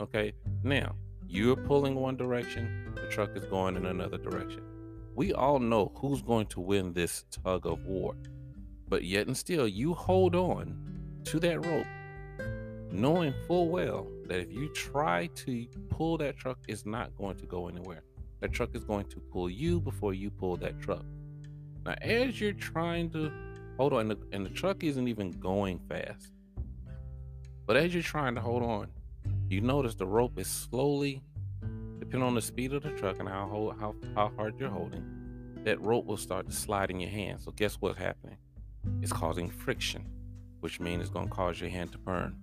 okay 0.00 0.32
now 0.62 0.94
you're 1.28 1.56
pulling 1.56 1.94
one 1.94 2.16
direction 2.16 2.92
the 2.94 3.06
truck 3.08 3.30
is 3.36 3.44
going 3.44 3.76
in 3.76 3.86
another 3.86 4.18
direction 4.18 4.62
we 5.14 5.32
all 5.32 5.58
know 5.58 5.92
who's 5.96 6.22
going 6.22 6.46
to 6.46 6.60
win 6.60 6.92
this 6.92 7.24
tug 7.30 7.66
of 7.66 7.84
war 7.86 8.14
but 8.88 9.04
yet 9.04 9.26
and 9.26 9.36
still 9.36 9.68
you 9.68 9.94
hold 9.94 10.34
on 10.34 10.76
to 11.24 11.38
that 11.38 11.64
rope 11.64 11.86
knowing 12.92 13.34
full 13.46 13.68
well 13.68 14.06
that 14.26 14.38
if 14.40 14.52
you 14.52 14.68
try 14.68 15.26
to 15.34 15.66
pull 15.88 16.18
that 16.18 16.36
truck 16.36 16.58
it's 16.68 16.86
not 16.86 17.14
going 17.16 17.36
to 17.36 17.46
go 17.46 17.68
anywhere 17.68 18.02
that 18.40 18.52
truck 18.52 18.70
is 18.74 18.84
going 18.84 19.06
to 19.06 19.20
pull 19.20 19.48
you 19.48 19.80
before 19.80 20.14
you 20.14 20.30
pull 20.30 20.56
that 20.56 20.80
truck 20.80 21.04
now 21.84 21.94
as 22.02 22.40
you're 22.40 22.52
trying 22.52 23.10
to 23.10 23.32
hold 23.76 23.92
on, 23.92 24.02
and 24.02 24.10
the, 24.10 24.18
and 24.32 24.46
the 24.46 24.50
truck 24.50 24.84
isn't 24.84 25.08
even 25.08 25.32
going 25.32 25.80
fast. 25.88 26.32
But 27.66 27.76
as 27.76 27.94
you're 27.94 28.02
trying 28.02 28.34
to 28.34 28.40
hold 28.40 28.62
on, 28.62 28.88
you 29.48 29.60
notice 29.60 29.94
the 29.94 30.06
rope 30.06 30.38
is 30.38 30.46
slowly, 30.46 31.22
depending 31.98 32.22
on 32.22 32.34
the 32.34 32.42
speed 32.42 32.72
of 32.72 32.82
the 32.82 32.90
truck 32.90 33.18
and 33.18 33.28
how 33.28 33.46
hold, 33.46 33.78
how 33.78 33.94
how 34.14 34.32
hard 34.36 34.58
you're 34.58 34.70
holding, 34.70 35.04
that 35.64 35.80
rope 35.80 36.06
will 36.06 36.16
start 36.16 36.46
to 36.46 36.52
slide 36.52 36.90
in 36.90 37.00
your 37.00 37.10
hand. 37.10 37.40
So 37.40 37.52
guess 37.52 37.76
what's 37.76 37.98
happening? 37.98 38.36
It's 39.00 39.12
causing 39.12 39.50
friction, 39.50 40.06
which 40.60 40.80
means 40.80 41.02
it's 41.02 41.10
going 41.10 41.28
to 41.28 41.34
cause 41.34 41.60
your 41.60 41.70
hand 41.70 41.92
to 41.92 41.98
burn. 41.98 42.36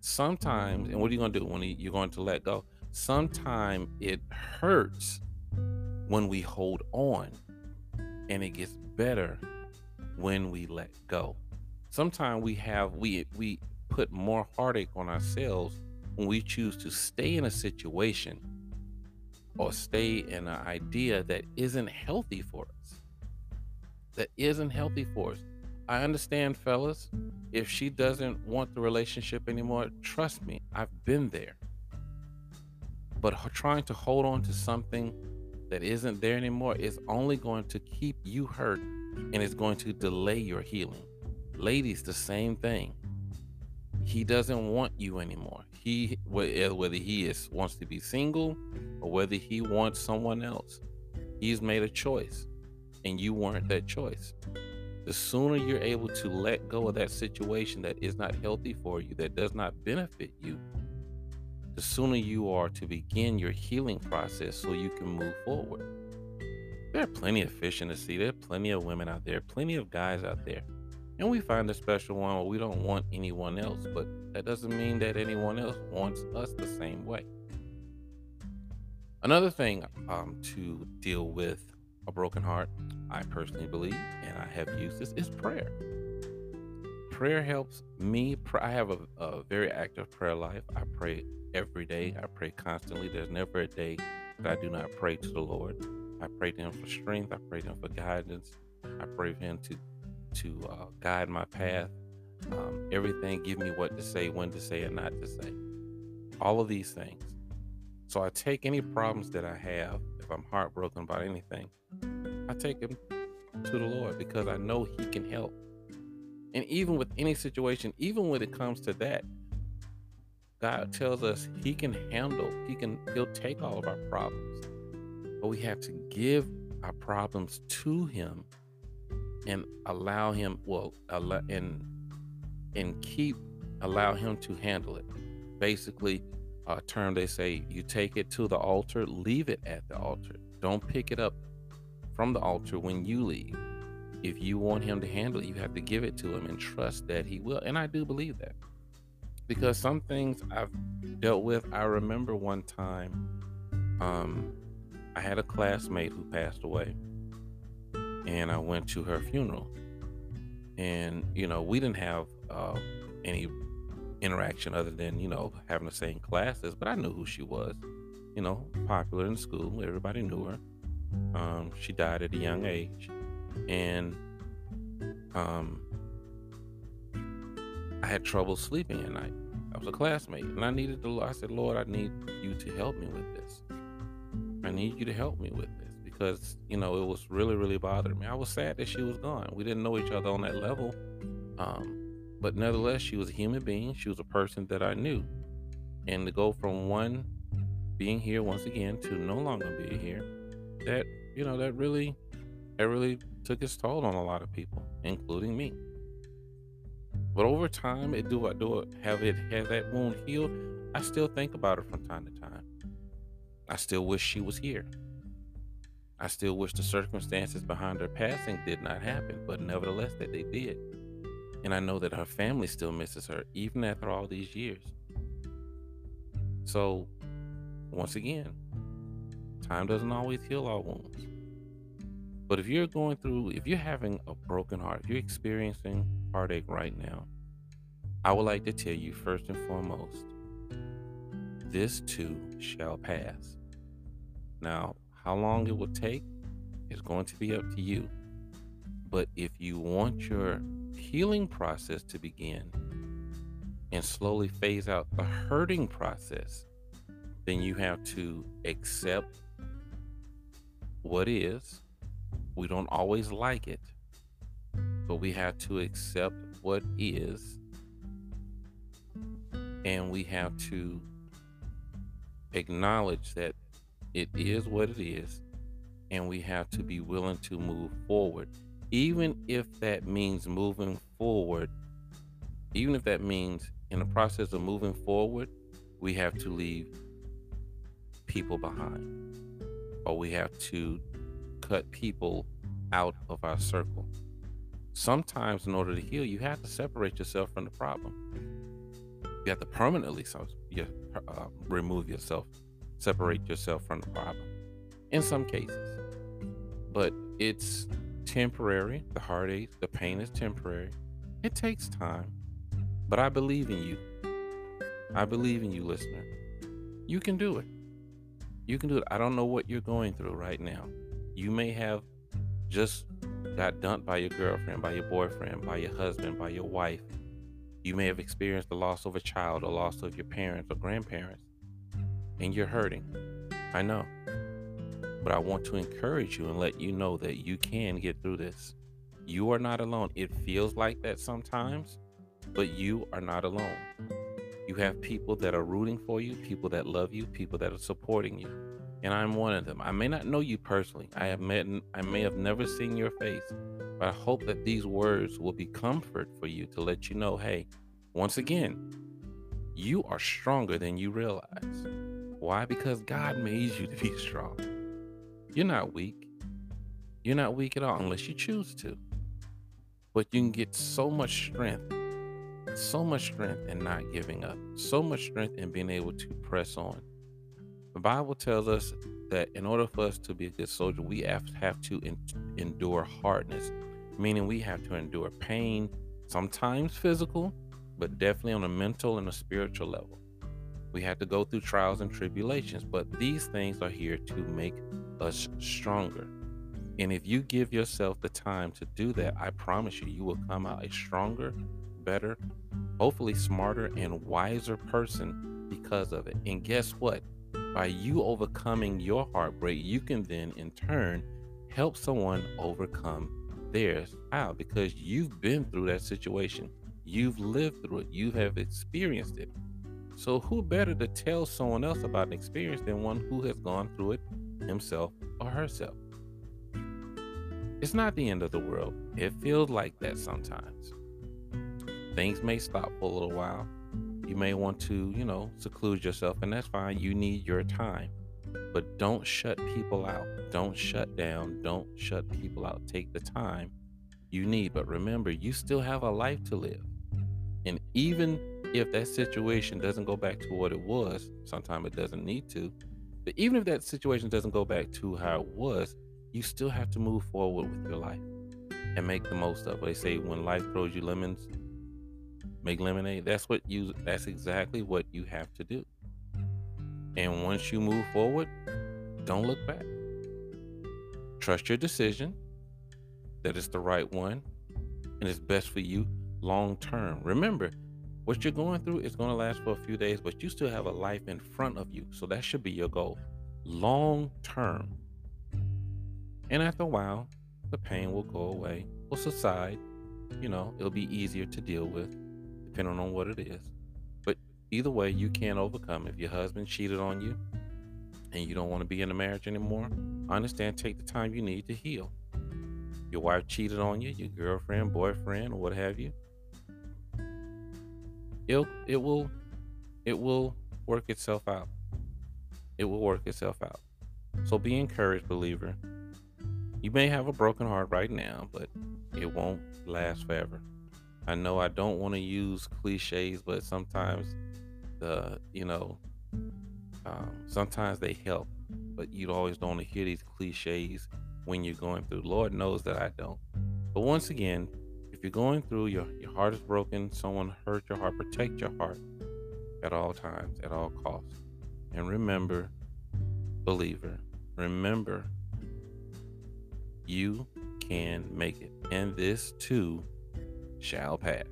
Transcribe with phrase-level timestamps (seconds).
[0.00, 2.64] Sometimes, and what are you going to do when you're going to let go?
[2.90, 5.20] Sometimes it hurts
[6.08, 7.30] when we hold on,
[8.28, 9.38] and it gets better
[10.16, 11.36] when we let go.
[11.90, 15.78] Sometimes we have we we put more heartache on ourselves
[16.14, 18.40] when we choose to stay in a situation
[19.58, 23.00] or stay in an idea that isn't healthy for us.
[24.14, 25.38] That isn't healthy for us.
[25.90, 27.08] I understand, fellas,
[27.50, 31.56] if she doesn't want the relationship anymore, trust me, I've been there.
[33.20, 35.12] But trying to hold on to something
[35.68, 39.92] that isn't there anymore is only going to keep you hurt and it's going to
[39.92, 41.02] delay your healing.
[41.56, 42.94] Ladies, the same thing.
[44.04, 45.64] He doesn't want you anymore.
[45.72, 48.56] He uh, whether he is wants to be single
[49.00, 50.80] or whether he wants someone else.
[51.40, 52.46] He's made a choice
[53.04, 54.34] and you weren't that choice.
[55.10, 59.00] The sooner you're able to let go of that situation that is not healthy for
[59.00, 60.56] you, that does not benefit you,
[61.74, 65.84] the sooner you are to begin your healing process so you can move forward.
[66.92, 68.18] There are plenty of fish in the sea.
[68.18, 70.62] There are plenty of women out there, plenty of guys out there.
[71.18, 74.70] and we find a special one where we don't want anyone else, but that doesn't
[74.70, 77.26] mean that anyone else wants us the same way.
[79.24, 81.69] Another thing um, to deal with
[82.06, 82.68] a broken heart,
[83.10, 85.70] I personally believe, and I have used this, is prayer.
[87.10, 88.36] Prayer helps me.
[88.60, 90.62] I have a, a very active prayer life.
[90.74, 92.14] I pray every day.
[92.20, 93.08] I pray constantly.
[93.08, 93.96] There's never a day
[94.38, 95.76] that I do not pray to the Lord.
[96.22, 97.32] I pray to Him for strength.
[97.32, 98.52] I pray to Him for guidance.
[98.84, 99.76] I pray for Him to
[100.32, 101.90] to uh, guide my path.
[102.52, 105.52] Um, everything, give me what to say, when to say, and not to say.
[106.40, 107.22] All of these things.
[108.06, 110.00] So I take any problems that I have,
[110.30, 111.68] I'm heartbroken about anything,
[112.48, 112.96] I take him
[113.64, 115.52] to the Lord because I know He can help.
[116.54, 119.24] And even with any situation, even when it comes to that,
[120.60, 124.66] God tells us He can handle, He can, He'll take all of our problems.
[125.40, 126.48] But we have to give
[126.82, 128.44] our problems to Him
[129.46, 131.84] and allow him well allow, and
[132.74, 133.36] and keep
[133.80, 135.06] allow him to handle it
[135.58, 136.22] basically
[136.78, 140.36] a term they say you take it to the altar leave it at the altar.
[140.60, 141.34] Don't pick it up
[142.14, 143.56] from the altar when you leave.
[144.22, 146.58] If you want him to handle it you have to give it to him and
[146.58, 147.58] trust that he will.
[147.58, 148.54] And i do believe that.
[149.46, 150.70] Because some things i've
[151.20, 153.40] dealt with i remember one time
[154.00, 154.52] um,
[155.16, 156.94] i had a classmate who passed away
[158.26, 159.68] and I went to her funeral.
[160.78, 162.78] And, you know, we didn't have uh,
[163.24, 163.48] any
[164.20, 167.74] interaction other than, you know, having the same classes, but I knew who she was.
[168.36, 170.58] You know, popular in school, everybody knew her.
[171.34, 173.10] Um, she died at a young age.
[173.68, 174.16] And
[175.34, 175.80] um,
[178.02, 179.32] I had trouble sleeping at night.
[179.74, 181.22] I was a classmate, and I needed to.
[181.22, 182.12] I said, Lord, I need
[182.42, 183.62] you to help me with this.
[184.64, 187.78] I need you to help me with this because you know it was really really
[187.78, 188.26] bothering me.
[188.26, 189.48] I was sad that she was gone.
[189.52, 190.94] We didn't know each other on that level,
[191.58, 191.99] um,
[192.40, 193.94] but nevertheless, she was a human being.
[193.94, 195.22] She was a person that I knew,
[196.06, 197.24] and to go from one
[197.96, 200.24] being here once again to no longer being here,
[200.86, 201.04] that
[201.36, 202.16] you know that really,
[202.78, 205.72] that really took its toll on a lot of people, including me.
[207.34, 210.50] But over time, it do I do it have it have that wound healed?
[210.94, 212.64] I still think about her from time to time.
[213.68, 214.84] I still wish she was here.
[216.18, 220.42] I still wish the circumstances behind her passing did not happen, but nevertheless that they
[220.42, 220.76] did.
[221.64, 224.82] And I know that her family still misses her even after all these years.
[226.64, 227.06] So,
[227.90, 228.52] once again,
[229.66, 231.26] time doesn't always heal all wounds.
[232.46, 236.64] But if you're going through, if you're having a broken heart, if you're experiencing heartache
[236.66, 237.24] right now,
[238.24, 240.26] I would like to tell you first and foremost,
[241.66, 243.56] this too shall pass.
[244.60, 246.24] Now, how long it will take
[246.90, 248.08] is going to be up to you.
[249.08, 250.60] But if you want your
[251.00, 252.70] healing process to begin
[253.92, 256.66] and slowly phase out the hurting process,
[257.44, 259.40] then you have to accept
[261.02, 261.80] what is.
[262.54, 263.80] We don't always like it,
[265.08, 267.58] but we have to accept what is.
[269.84, 271.00] And we have to
[272.52, 273.54] acknowledge that
[274.12, 275.40] it is what it is,
[276.10, 278.48] and we have to be willing to move forward,
[278.90, 281.70] even if that means moving forward.
[282.74, 285.48] Even if that means in the process of moving forward,
[286.00, 286.86] we have to leave
[288.26, 289.64] people behind,
[290.06, 291.00] or we have to
[291.60, 292.46] cut people
[292.92, 294.06] out of our circle.
[294.92, 298.14] Sometimes, in order to heal, you have to separate yourself from the problem.
[299.44, 302.46] You have to permanently uh, remove yourself
[303.00, 304.44] separate yourself from the problem
[305.10, 305.98] in some cases.
[306.92, 307.86] But it's
[308.30, 309.02] temporary.
[309.12, 310.90] The heartache, the pain is temporary.
[311.42, 312.32] It takes time.
[313.08, 313.98] But I believe in you.
[315.14, 316.24] I believe in you, listener.
[317.06, 317.66] You can do it.
[318.66, 319.04] You can do it.
[319.10, 320.84] I don't know what you're going through right now.
[321.34, 322.02] You may have
[322.68, 323.04] just
[323.56, 327.02] got dumped by your girlfriend, by your boyfriend, by your husband, by your wife.
[327.82, 330.76] You may have experienced the loss of a child, or loss of your parents or
[330.76, 331.42] grandparents
[332.38, 333.04] and you're hurting.
[333.74, 334.04] I know.
[335.22, 338.38] But I want to encourage you and let you know that you can get through
[338.38, 338.74] this.
[339.26, 340.10] You are not alone.
[340.14, 341.98] It feels like that sometimes,
[342.52, 343.76] but you are not alone.
[344.66, 347.78] You have people that are rooting for you, people that love you, people that are
[347.78, 348.50] supporting you.
[349.02, 349.80] And I'm one of them.
[349.80, 351.08] I may not know you personally.
[351.14, 353.42] I have met I may have never seen your face,
[353.98, 357.36] but I hope that these words will be comfort for you to let you know,
[357.36, 357.66] hey,
[358.12, 358.94] once again,
[359.74, 361.86] you are stronger than you realize.
[362.38, 362.64] Why?
[362.64, 364.79] Because God made you to be strong.
[365.54, 366.28] You're not weak.
[367.24, 368.96] You're not weak at all unless you choose to.
[370.14, 371.92] but you can get so much strength,
[372.74, 376.76] so much strength in not giving up, so much strength in being able to press
[376.76, 377.00] on.
[377.94, 378.94] The Bible tells us
[379.30, 382.16] that in order for us to be a good soldier, we have, have to in,
[382.58, 383.72] endure hardness,
[384.18, 385.90] meaning we have to endure pain,
[386.28, 387.54] sometimes physical,
[387.98, 390.20] but definitely on a mental and a spiritual level.
[390.92, 394.74] We have to go through trials and tribulations, but these things are here to make
[395.20, 396.26] us stronger.
[396.98, 400.38] And if you give yourself the time to do that, I promise you, you will
[400.48, 401.54] come out a stronger,
[402.04, 402.36] better,
[402.98, 406.36] hopefully smarter, and wiser person because of it.
[406.44, 407.22] And guess what?
[407.74, 411.22] By you overcoming your heartbreak, you can then in turn
[411.68, 413.30] help someone overcome
[413.72, 414.16] theirs.
[414.32, 414.52] How?
[414.52, 416.68] Because you've been through that situation,
[417.04, 419.48] you've lived through it, you have experienced it.
[420.16, 423.88] So, who better to tell someone else about an experience than one who has gone
[423.96, 424.20] through it
[424.66, 425.94] himself or herself?
[427.80, 428.94] It's not the end of the world.
[429.16, 430.94] It feels like that sometimes.
[432.14, 433.66] Things may stop for a little while.
[434.26, 436.98] You may want to, you know, seclude yourself, and that's fine.
[436.98, 438.10] You need your time.
[438.72, 440.26] But don't shut people out.
[440.50, 441.62] Don't shut down.
[441.62, 442.82] Don't shut people out.
[442.86, 443.70] Take the time
[444.30, 444.72] you need.
[444.72, 446.82] But remember, you still have a life to live.
[447.66, 448.38] And even
[448.74, 452.72] if that situation doesn't go back to what it was, sometimes it doesn't need to.
[453.24, 455.96] But even if that situation doesn't go back to how it was,
[456.32, 458.20] you still have to move forward with your life
[458.96, 459.84] and make the most of it.
[459.84, 461.48] They say when life throws you lemons,
[462.62, 463.24] make lemonade.
[463.24, 465.84] That's what you that's exactly what you have to do.
[467.16, 468.48] And once you move forward,
[469.24, 469.84] don't look back.
[471.40, 472.34] Trust your decision
[473.42, 474.42] that it's the right one
[475.20, 476.06] and it's best for you
[476.40, 477.20] long term.
[477.22, 477.70] Remember,
[478.30, 480.70] what you're going through is going to last for a few days, but you still
[480.70, 482.06] have a life in front of you.
[482.12, 483.18] So that should be your goal.
[483.64, 484.88] Long term.
[486.48, 487.26] And after a while,
[487.72, 489.80] the pain will go away, will subside.
[490.40, 492.16] You know, it'll be easier to deal with,
[492.66, 493.62] depending on what it is.
[494.24, 494.36] But
[494.70, 496.06] either way, you can overcome.
[496.06, 497.36] If your husband cheated on you
[498.30, 499.88] and you don't want to be in a marriage anymore,
[500.28, 500.78] I understand.
[500.78, 502.12] Take the time you need to heal.
[503.10, 506.12] Your wife cheated on you, your girlfriend, boyfriend, or what have you.
[508.50, 509.30] It'll, it will,
[510.04, 511.68] it will work itself out.
[512.78, 513.78] It will work itself out.
[514.42, 515.76] So be encouraged, believer.
[516.82, 518.68] You may have a broken heart right now, but
[519.16, 520.60] it won't last forever.
[521.28, 524.34] I know I don't want to use cliches, but sometimes
[524.98, 525.96] the you know
[527.06, 531.06] um, sometimes they help, but you always don't want to hear these cliches
[531.44, 532.22] when you're going through.
[532.22, 533.38] Lord knows that I don't.
[533.94, 534.68] But once again,
[535.20, 538.74] if you're going through, your your heart is broken, someone hurt your heart, protect your
[538.78, 538.98] heart
[539.82, 541.42] at all times, at all costs.
[541.92, 542.70] And remember,
[543.62, 544.18] believer,
[544.56, 545.26] remember
[547.04, 547.46] you
[547.86, 548.72] can make it.
[548.90, 550.02] And this too
[550.78, 551.44] shall pass.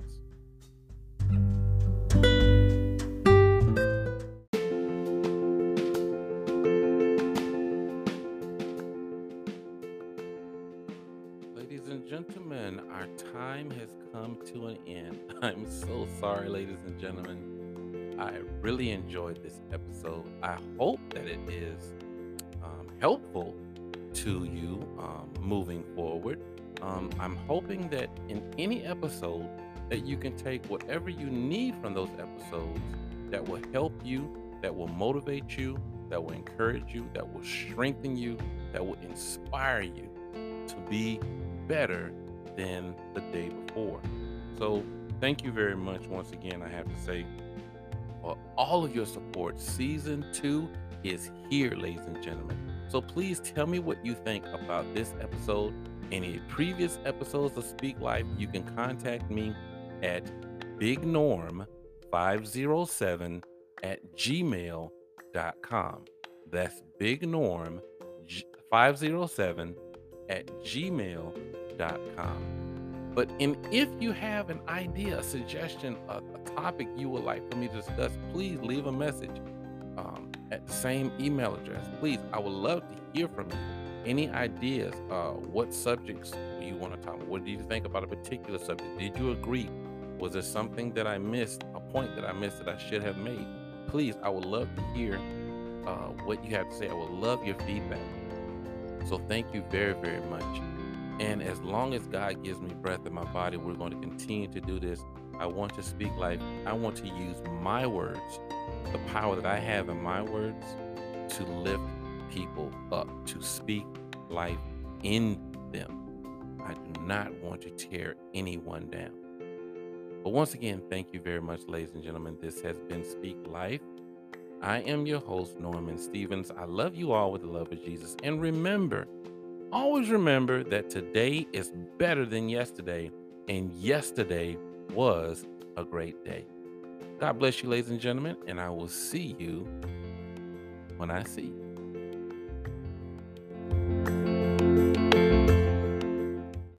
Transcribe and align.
To 14.53 14.69
an 14.69 14.79
end. 14.87 15.19
I'm 15.43 15.71
so 15.71 16.07
sorry, 16.21 16.49
ladies 16.49 16.79
and 16.87 16.99
gentlemen. 16.99 18.17
I 18.19 18.39
really 18.61 18.91
enjoyed 18.91 19.43
this 19.43 19.61
episode. 19.73 20.25
I 20.43 20.59
hope 20.79 21.01
that 21.11 21.27
it 21.27 21.41
is 21.49 21.93
um, 22.63 22.89
helpful 22.99 23.55
to 24.15 24.45
you 24.45 24.89
um, 24.99 25.31
moving 25.41 25.85
forward. 25.95 26.41
Um, 26.83 27.11
I'm 27.21 27.37
hoping 27.37 27.89
that 27.91 28.09
in 28.29 28.43
any 28.59 28.85
episode 28.85 29.49
that 29.91 30.05
you 30.05 30.17
can 30.17 30.35
take 30.37 30.65
whatever 30.67 31.11
you 31.11 31.27
need 31.27 31.77
from 31.83 31.95
those 31.95 32.11
episodes 32.19 32.81
that 33.31 33.47
will 33.47 33.61
help 33.73 33.93
you, 34.05 34.35
that 34.63 34.75
will 34.75 34.89
motivate 34.89 35.57
you, 35.57 35.79
that 36.09 36.23
will 36.23 36.33
encourage 36.33 36.95
you, 36.95 37.09
that 37.15 37.33
will 37.33 37.45
strengthen 37.45 38.17
you, 38.17 38.39
that 38.73 38.85
will 38.85 38.99
inspire 39.03 39.83
you 39.83 40.09
to 40.67 40.75
be 40.89 41.21
better 41.67 42.13
than 42.57 42.95
the 43.15 43.21
day 43.33 43.51
before. 43.51 44.01
So, 44.59 44.83
thank 45.21 45.44
you 45.44 45.53
very 45.53 45.77
much 45.77 46.07
once 46.07 46.33
again. 46.33 46.62
I 46.62 46.68
have 46.68 46.87
to 46.87 47.01
say 47.01 47.25
for 48.21 48.37
all 48.57 48.85
of 48.85 48.94
your 48.94 49.07
support. 49.07 49.61
Season 49.61 50.25
two 50.33 50.68
is 51.05 51.31
here, 51.49 51.75
ladies 51.75 52.05
and 52.07 52.21
gentlemen. 52.23 52.57
So 52.88 53.01
please 53.01 53.40
tell 53.40 53.66
me 53.66 53.79
what 53.79 54.05
you 54.05 54.14
think 54.14 54.44
about 54.47 54.92
this 54.94 55.14
episode. 55.21 55.73
Any 56.11 56.40
previous 56.49 56.99
episodes 57.05 57.57
of 57.59 57.64
Speak 57.64 58.01
Life, 58.01 58.25
you 58.38 58.49
can 58.49 58.64
contact 58.75 59.31
me 59.31 59.55
at 60.03 60.25
bignorm507 60.79 63.42
at 63.83 64.16
gmail.com. 64.16 66.05
That's 66.51 66.83
bignorm507 67.01 69.75
at 70.31 70.47
gmail.com. 70.62 72.58
But 73.18 73.33
in, 73.40 73.59
if 73.72 73.88
you 73.98 74.12
have 74.12 74.48
an 74.48 74.61
idea, 74.68 75.18
a 75.18 75.24
suggestion, 75.24 75.96
a, 76.09 76.18
a 76.18 76.38
topic 76.54 76.87
you 76.96 77.09
would 77.09 77.24
like 77.24 77.50
for 77.50 77.57
me 77.57 77.66
to 77.66 77.74
discuss, 77.74 78.12
please 78.31 78.61
leave 78.61 78.87
a 78.87 78.92
message 78.92 79.42
um, 79.96 80.31
at 80.52 80.64
the 80.64 80.72
same 80.72 81.11
email 81.18 81.57
address. 81.57 81.85
Please, 81.98 82.20
I 82.33 82.38
would 82.38 82.52
love 82.52 82.83
to 82.83 82.96
hear 83.12 83.26
from 83.26 83.50
you. 83.50 83.59
Any 84.07 84.31
ideas? 84.31 84.94
Uh, 85.11 85.31
what 85.31 85.74
subjects 85.74 86.33
you 86.61 86.76
want 86.76 86.92
to 86.94 87.00
talk 87.00 87.16
about? 87.16 87.26
What 87.26 87.44
do 87.44 87.50
you 87.50 87.59
think 87.59 87.87
about 87.87 88.04
a 88.04 88.07
particular 88.07 88.57
subject? 88.57 88.96
Did 89.00 89.18
you 89.18 89.33
agree? 89.33 89.68
Was 90.20 90.35
there 90.35 90.42
something 90.42 90.92
that 90.92 91.09
I 91.09 91.18
missed, 91.18 91.64
a 91.74 91.81
point 91.81 92.14
that 92.14 92.24
I 92.24 92.31
missed 92.31 92.64
that 92.64 92.68
I 92.68 92.78
should 92.78 93.02
have 93.02 93.16
made? 93.16 93.48
Please, 93.88 94.14
I 94.22 94.28
would 94.28 94.44
love 94.44 94.68
to 94.76 94.83
hear 94.94 95.16
uh, 95.88 96.12
what 96.24 96.44
you 96.44 96.54
have 96.54 96.68
to 96.68 96.74
say. 96.76 96.88
I 96.88 96.94
would 96.94 97.11
love 97.11 97.44
your 97.44 97.57
feedback. 97.66 97.98
So 99.09 99.18
thank 99.26 99.52
you 99.52 99.64
very, 99.72 99.94
very 99.94 100.24
much. 100.26 100.62
And 101.20 101.42
as 101.42 101.61
long 101.61 101.94
as 101.94 102.07
God 102.07 102.44
gives 102.44 102.61
me 102.61 102.70
breath 102.74 103.07
in 103.07 103.12
my 103.12 103.24
body, 103.24 103.57
we're 103.57 103.74
going 103.74 103.90
to 103.90 103.98
continue 103.98 104.48
to 104.48 104.61
do 104.61 104.78
this. 104.78 105.04
I 105.38 105.46
want 105.46 105.74
to 105.74 105.83
speak 105.83 106.14
life. 106.16 106.40
I 106.66 106.72
want 106.72 106.96
to 106.96 107.07
use 107.07 107.37
my 107.61 107.87
words, 107.87 108.40
the 108.92 108.98
power 109.09 109.37
that 109.37 109.46
I 109.46 109.59
have 109.59 109.88
in 109.88 110.02
my 110.02 110.22
words, 110.22 110.64
to 111.37 111.44
lift 111.44 111.83
people 112.31 112.72
up, 112.92 113.09
to 113.26 113.42
speak 113.42 113.85
life 114.28 114.59
in 115.02 115.40
them. 115.72 116.04
I 116.64 116.74
do 116.74 117.00
not 117.02 117.33
want 117.42 117.62
to 117.62 117.70
tear 117.70 118.16
anyone 118.35 118.88
down. 118.90 119.12
But 120.22 120.31
once 120.31 120.54
again, 120.54 120.83
thank 120.90 121.12
you 121.12 121.20
very 121.20 121.40
much, 121.40 121.62
ladies 121.68 121.94
and 121.94 122.02
gentlemen. 122.02 122.37
This 122.40 122.61
has 122.61 122.78
been 122.81 123.04
Speak 123.04 123.37
Life. 123.46 123.81
I 124.61 124.81
am 124.81 125.07
your 125.07 125.20
host, 125.20 125.59
Norman 125.59 125.98
Stevens. 125.98 126.50
I 126.50 126.64
love 126.64 126.96
you 126.96 127.12
all 127.12 127.31
with 127.31 127.42
the 127.42 127.48
love 127.48 127.70
of 127.70 127.83
Jesus. 127.85 128.16
And 128.24 128.40
remember, 128.40 129.07
always 129.72 130.11
remember 130.11 130.64
that 130.64 130.90
today 130.90 131.46
is 131.52 131.72
better 131.98 132.24
than 132.24 132.48
yesterday, 132.48 133.11
and 133.48 133.72
yesterday 133.72 134.57
was 134.94 135.46
a 135.76 135.85
great 135.85 136.24
day. 136.24 136.44
God 137.18 137.38
bless 137.38 137.62
you, 137.62 137.68
ladies 137.68 137.90
and 137.90 138.00
gentlemen, 138.00 138.37
and 138.46 138.61
I 138.61 138.70
will 138.70 138.88
see 138.88 139.35
you 139.38 139.66
when 140.96 141.11
I 141.11 141.22
see 141.24 141.42
you. 141.42 141.58